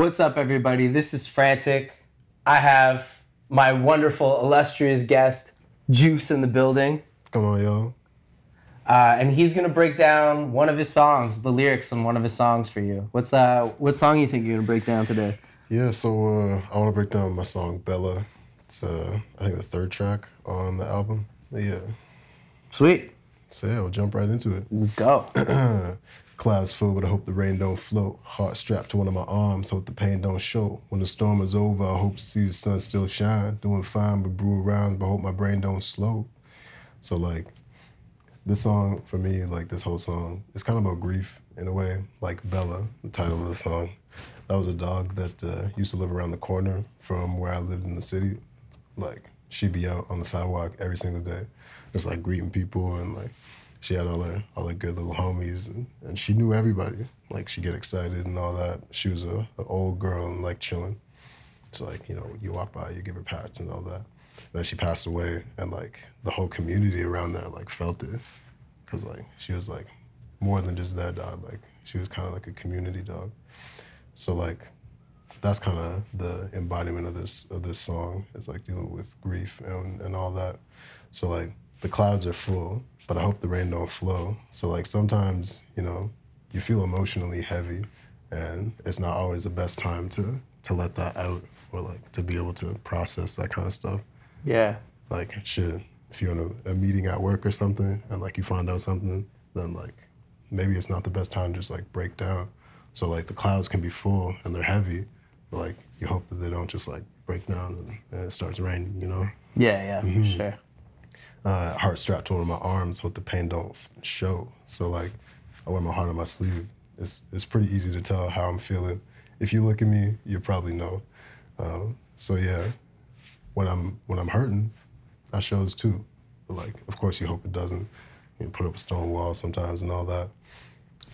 [0.00, 0.86] What's up, everybody?
[0.86, 1.92] This is Frantic.
[2.46, 5.52] I have my wonderful, illustrious guest,
[5.90, 7.02] Juice, in the building.
[7.32, 7.94] Come on, yo.
[8.86, 12.22] Uh, and he's gonna break down one of his songs, the lyrics on one of
[12.22, 13.10] his songs for you.
[13.12, 15.36] What's uh, what song you think you're gonna break down today?
[15.68, 18.24] Yeah, so uh, I want to break down my song Bella.
[18.64, 21.26] It's uh, I think the third track on the album.
[21.52, 21.80] Yeah.
[22.70, 23.10] Sweet.
[23.50, 24.64] So yeah, we'll jump right into it.
[24.70, 25.26] Let's go.
[26.40, 28.18] Clouds full, but I hope the rain don't float.
[28.22, 30.80] Heart strapped to one of my arms, hope the pain don't show.
[30.88, 33.56] When the storm is over, I hope to see the sun still shine.
[33.56, 36.26] Doing fine, but brew around, but hope my brain don't slow.
[37.02, 37.48] So like,
[38.46, 41.72] this song for me, like this whole song, it's kind of about grief in a
[41.74, 42.02] way.
[42.22, 43.90] Like Bella, the title of the song.
[44.48, 47.58] That was a dog that uh, used to live around the corner from where I
[47.58, 48.38] lived in the city.
[48.96, 51.42] Like she'd be out on the sidewalk every single day,
[51.92, 53.30] just like greeting people and like
[53.80, 57.06] she had all her all her good little homies and, and she knew everybody.
[57.30, 58.80] Like she'd get excited and all that.
[58.90, 61.00] She was a, a old girl and like chilling.
[61.72, 64.00] So like, you know, you walk by, you give her pats and all that.
[64.00, 68.20] And then she passed away and like the whole community around there like felt it.
[68.86, 69.86] Cause like she was like
[70.40, 71.44] more than just that dog.
[71.44, 73.30] Like she was kind of like a community dog.
[74.14, 74.58] So like
[75.40, 79.60] that's kind of the embodiment of this of this song is like dealing with grief
[79.64, 80.58] and, and all that.
[81.12, 84.36] So like the clouds are full, but I hope the rain don't flow.
[84.50, 86.10] So like sometimes, you know,
[86.52, 87.84] you feel emotionally heavy
[88.30, 92.22] and it's not always the best time to to let that out or like to
[92.22, 94.02] be able to process that kind of stuff.
[94.44, 94.76] Yeah.
[95.10, 98.42] Like shit, if you're in a, a meeting at work or something and like you
[98.42, 99.94] find out something, then like
[100.50, 102.48] maybe it's not the best time to just like break down.
[102.92, 105.04] So like the clouds can be full and they're heavy,
[105.50, 108.60] but like you hope that they don't just like break down and, and it starts
[108.60, 109.24] raining, you know?
[109.56, 110.24] Yeah, yeah, for mm-hmm.
[110.24, 110.58] sure.
[111.44, 114.50] Uh, heart strapped to one of my arms, but the pain don't show.
[114.66, 115.12] So like,
[115.66, 116.66] I wear my heart on my sleeve.
[116.98, 119.00] It's it's pretty easy to tell how I'm feeling.
[119.40, 121.02] If you look at me, you probably know.
[121.58, 122.62] Um, so yeah,
[123.54, 124.70] when I'm when I'm hurting,
[125.32, 126.04] that shows too.
[126.46, 127.88] But like, of course, you hope it doesn't.
[128.38, 130.28] You put up a stone wall sometimes and all that.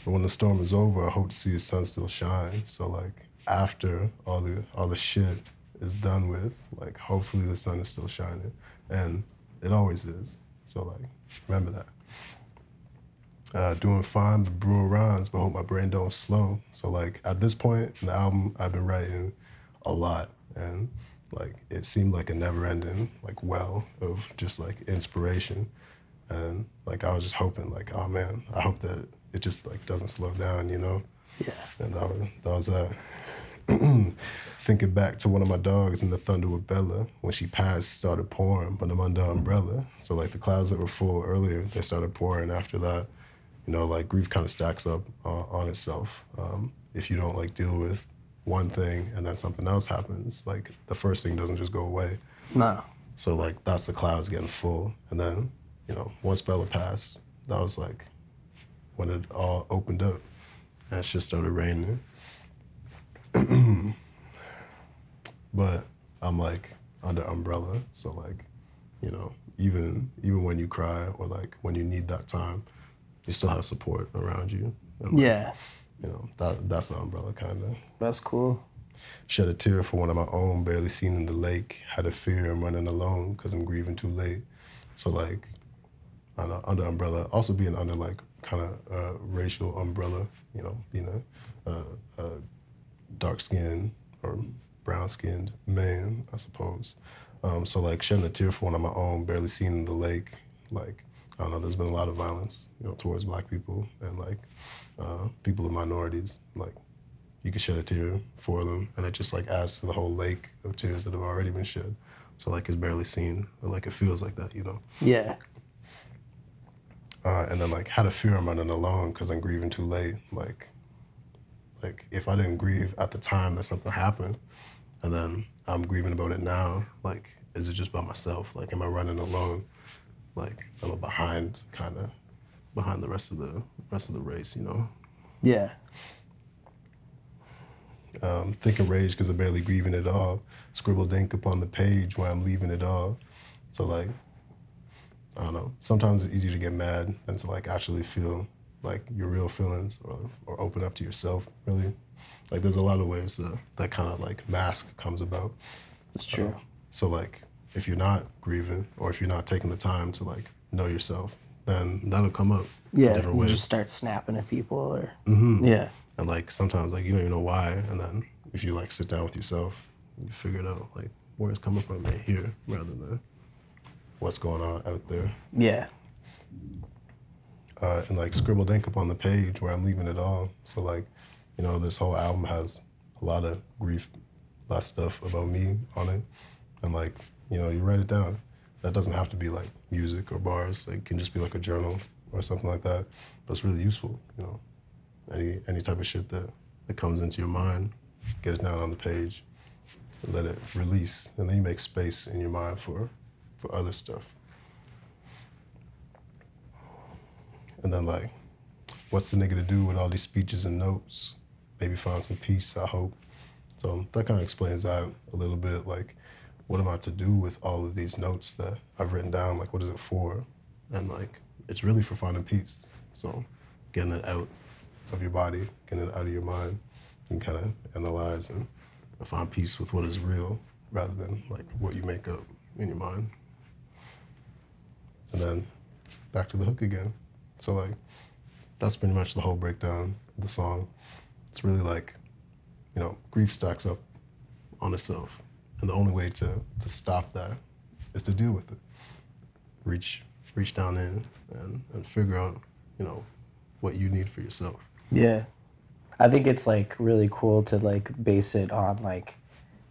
[0.04, 2.64] But when the storm is over, I hope to see the sun still shine.
[2.64, 5.42] So like, after all the all the shit
[5.80, 8.52] is done with, like, hopefully the sun is still shining,
[8.90, 9.22] and
[9.66, 10.38] it always is.
[10.64, 11.10] So like,
[11.48, 11.86] remember that.
[13.54, 16.60] Uh, doing fine, but brewing rhymes, but hope my brain don't slow.
[16.72, 19.32] So like at this point in the album, I've been writing
[19.86, 20.90] a lot, and
[21.32, 25.68] like it seemed like a never-ending like well of just like inspiration,
[26.28, 29.84] and like I was just hoping like, oh man, I hope that it just like
[29.86, 31.02] doesn't slow down, you know.
[31.44, 31.54] Yeah.
[31.80, 32.96] And that was that was that.
[34.58, 37.92] Thinking back to one of my dogs in the thunder with Bella when she passed
[37.92, 39.84] started pouring, but I'm under umbrella.
[39.98, 43.06] So like the clouds that were full earlier, they started pouring after that.
[43.66, 46.24] You know, like grief kind of stacks up uh, on itself.
[46.38, 48.06] Um, if you don't like deal with
[48.44, 52.18] one thing and then something else happens, like the first thing doesn't just go away.
[52.54, 52.82] No.
[53.16, 55.50] So like that's the clouds getting full, and then
[55.88, 58.04] you know once Bella passed, that was like
[58.96, 60.20] when it all opened up
[60.90, 61.98] and it just started raining.
[65.54, 65.84] but
[66.22, 68.44] I'm like under umbrella, so like
[69.02, 72.62] you know even even when you cry or like when you need that time,
[73.26, 74.74] you still have support around you.
[75.00, 75.52] And, like, Yeah.
[76.02, 77.76] You know that that's an umbrella kind of.
[77.98, 78.62] That's cool.
[79.26, 81.82] Shed a tear for one of my own, barely seen in the lake.
[81.88, 84.42] Had a fear I'm running alone because I'm grieving too late.
[84.94, 85.48] So like,
[86.38, 91.08] know, under umbrella, also being under like kind of uh, racial umbrella, you know, being
[91.08, 91.84] a, a,
[92.22, 92.30] a
[93.18, 94.38] dark skinned or
[94.84, 96.96] brown skinned man, I suppose.
[97.44, 99.92] Um, so like shedding a tear for one of my own, barely seen in the
[99.92, 100.32] lake.
[100.70, 101.04] Like
[101.38, 104.18] I don't know, there's been a lot of violence, you know, towards black people and
[104.18, 104.38] like
[104.98, 106.38] uh, people of minorities.
[106.54, 106.74] Like
[107.42, 110.12] you can shed a tear for them, and it just like adds to the whole
[110.12, 111.94] lake of tears that have already been shed.
[112.38, 114.80] So like it's barely seen, or like it feels like that, you know.
[115.00, 115.36] Yeah.
[117.24, 120.14] Uh, and then like had a fear I'm running alone because I'm grieving too late.
[120.32, 120.68] Like,
[121.82, 124.38] like if I didn't grieve at the time that something happened,
[125.02, 128.54] and then I'm grieving about it now, like is it just by myself?
[128.56, 129.64] Like am I running alone?
[130.34, 132.10] Like am I behind, kind of,
[132.74, 134.88] behind the rest of the rest of the race, you know?
[135.42, 135.70] Yeah.
[138.22, 140.42] um, thinking rage because I'm barely grieving at all.
[140.72, 143.18] Scribbled ink upon the page where I'm leaving it all.
[143.70, 144.08] So like,
[145.38, 145.72] I don't know.
[145.80, 148.46] Sometimes it's easier to get mad than to like actually feel
[148.86, 151.46] like your real feelings or or open up to yourself.
[151.66, 151.92] Really,
[152.50, 155.52] like there's a lot of ways that that kind of like mask comes about.
[156.12, 156.54] That's true.
[156.90, 157.42] So like,
[157.74, 161.36] if you're not grieving or if you're not taking the time to like know yourself,
[161.66, 163.12] then that'll come up in Yeah.
[163.12, 163.50] different You ways.
[163.50, 165.10] just start snapping at people or.
[165.26, 165.66] Mhm.
[165.66, 165.90] Yeah.
[166.18, 168.22] And like sometimes like you don't even know why, and then
[168.54, 169.86] if you like sit down with yourself,
[170.22, 173.20] you figure it out like where it's coming from in here rather than
[174.20, 175.30] what's going on out there.
[175.52, 175.86] Yeah.
[177.82, 180.50] Uh, and like scribbled ink up on the page where I'm leaving it all.
[180.64, 181.06] So like,
[181.56, 182.80] you know, this whole album has
[183.20, 184.08] a lot of grief,
[184.68, 186.22] a lot of stuff about me on it,
[186.82, 187.14] and like,
[187.50, 188.38] you know, you write it down.
[188.82, 190.86] That doesn't have to be like music or bars.
[190.86, 191.98] Like, it can just be like a journal
[192.32, 193.06] or something like that.
[193.46, 194.60] But it's really useful, you know.
[195.32, 196.50] Any any type of shit that
[196.86, 197.90] that comes into your mind,
[198.42, 199.42] get it down on the page,
[200.28, 203.10] let it release, and then you make space in your mind for
[203.56, 204.35] for other stuff.
[207.86, 208.30] And then like,
[209.10, 211.36] what's the nigga to do with all these speeches and notes?
[211.80, 213.12] Maybe find some peace, I hope.
[213.76, 215.86] So that kind of explains that a little bit.
[215.86, 216.16] Like,
[216.66, 219.58] what am I to do with all of these notes that I've written down?
[219.58, 220.44] Like, what is it for?
[220.94, 222.84] And like, it's really for finding peace.
[223.14, 223.44] So
[223.92, 224.48] getting it out
[225.12, 226.80] of your body, getting it out of your mind,
[227.30, 228.66] and kind of analyze and
[229.22, 230.58] find peace with what is real
[230.90, 232.42] rather than like what you make up
[232.80, 233.30] in your mind.
[235.32, 235.66] And then
[236.32, 237.14] back to the hook again.
[237.58, 237.92] So like
[238.78, 240.88] that's pretty much the whole breakdown of the song.
[241.48, 242.14] It's really like,
[242.94, 243.98] you know, grief stacks up
[244.80, 245.42] on itself.
[245.80, 247.56] And the only way to to stop that
[248.14, 248.78] is to deal with it.
[249.84, 250.22] Reach
[250.54, 251.22] reach down in
[251.54, 252.60] and, and figure out,
[252.98, 253.24] you know,
[253.80, 254.88] what you need for yourself.
[255.12, 255.44] Yeah.
[256.18, 259.34] I think it's like really cool to like base it on like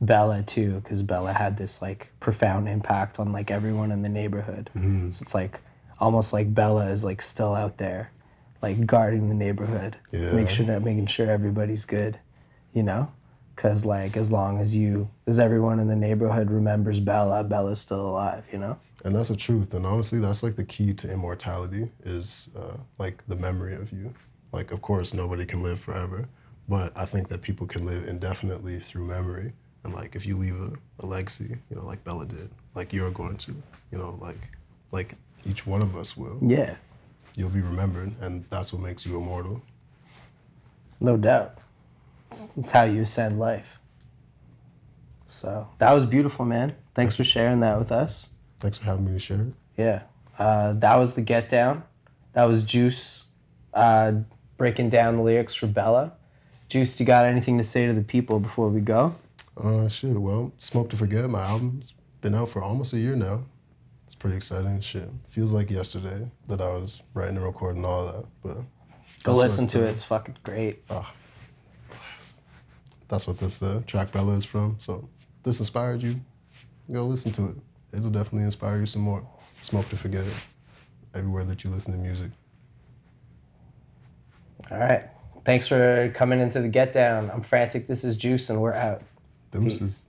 [0.01, 4.69] Bella too, because Bella had this like profound impact on like everyone in the neighborhood.
[4.75, 5.09] Mm-hmm.
[5.09, 5.61] So it's like
[5.99, 8.11] almost like Bella is like still out there,
[8.61, 10.33] like guarding the neighborhood, Yeah.
[10.33, 12.19] make sure that making sure everybody's good,
[12.73, 13.11] you know,
[13.55, 18.09] because like as long as you as everyone in the neighborhood remembers Bella, Bella's still
[18.09, 18.77] alive, you know.
[19.05, 19.73] And that's the truth.
[19.73, 24.13] And honestly, that's like the key to immortality is uh, like the memory of you.
[24.51, 26.27] Like, of course, nobody can live forever,
[26.69, 29.51] but I think that people can live indefinitely through memory.
[29.83, 30.71] And like, if you leave a,
[31.03, 33.51] a legacy, you know, like Bella did, like you're going to,
[33.91, 34.49] you know, like
[34.91, 35.15] like
[35.45, 36.37] each one of us will.
[36.41, 36.75] Yeah,
[37.37, 39.61] You'll be remembered, and that's what makes you immortal.
[41.01, 41.57] no doubt.
[42.31, 43.77] It's, it's how you ascend life.
[45.27, 46.75] So that was beautiful, man.
[46.93, 48.29] Thanks for sharing that with us.
[48.59, 49.53] Thanks for having me to share it.
[49.77, 50.03] Yeah.
[50.39, 51.83] Uh, that was the Get Down.
[52.33, 53.23] That was Juice
[53.73, 54.13] uh,
[54.57, 56.13] breaking down the lyrics for Bella.
[56.69, 59.15] Juice, do you got anything to say to the people before we go?
[59.57, 60.11] Uh, shit.
[60.19, 63.43] Well, Smoke to Forget, my album's been out for almost a year now.
[64.05, 64.79] It's pretty exciting.
[64.81, 68.25] Shit, feels like yesterday that I was writing and recording all that.
[68.43, 68.57] But
[69.23, 69.89] Go listen to it.
[69.89, 70.83] It's fucking great.
[73.07, 74.75] That's what this uh, track Bella is from.
[74.79, 75.07] So
[75.43, 76.19] this inspired you.
[76.91, 77.55] Go listen to it.
[77.93, 79.27] It'll definitely inspire you some more.
[79.61, 80.41] Smoke to Forget it.
[81.15, 82.29] Everywhere that you listen to music.
[84.69, 85.05] All right.
[85.45, 87.31] Thanks for coming into the Get Down.
[87.31, 87.87] I'm Frantic.
[87.87, 89.01] This is Juice, and we're out.
[89.51, 90.05] Deuces.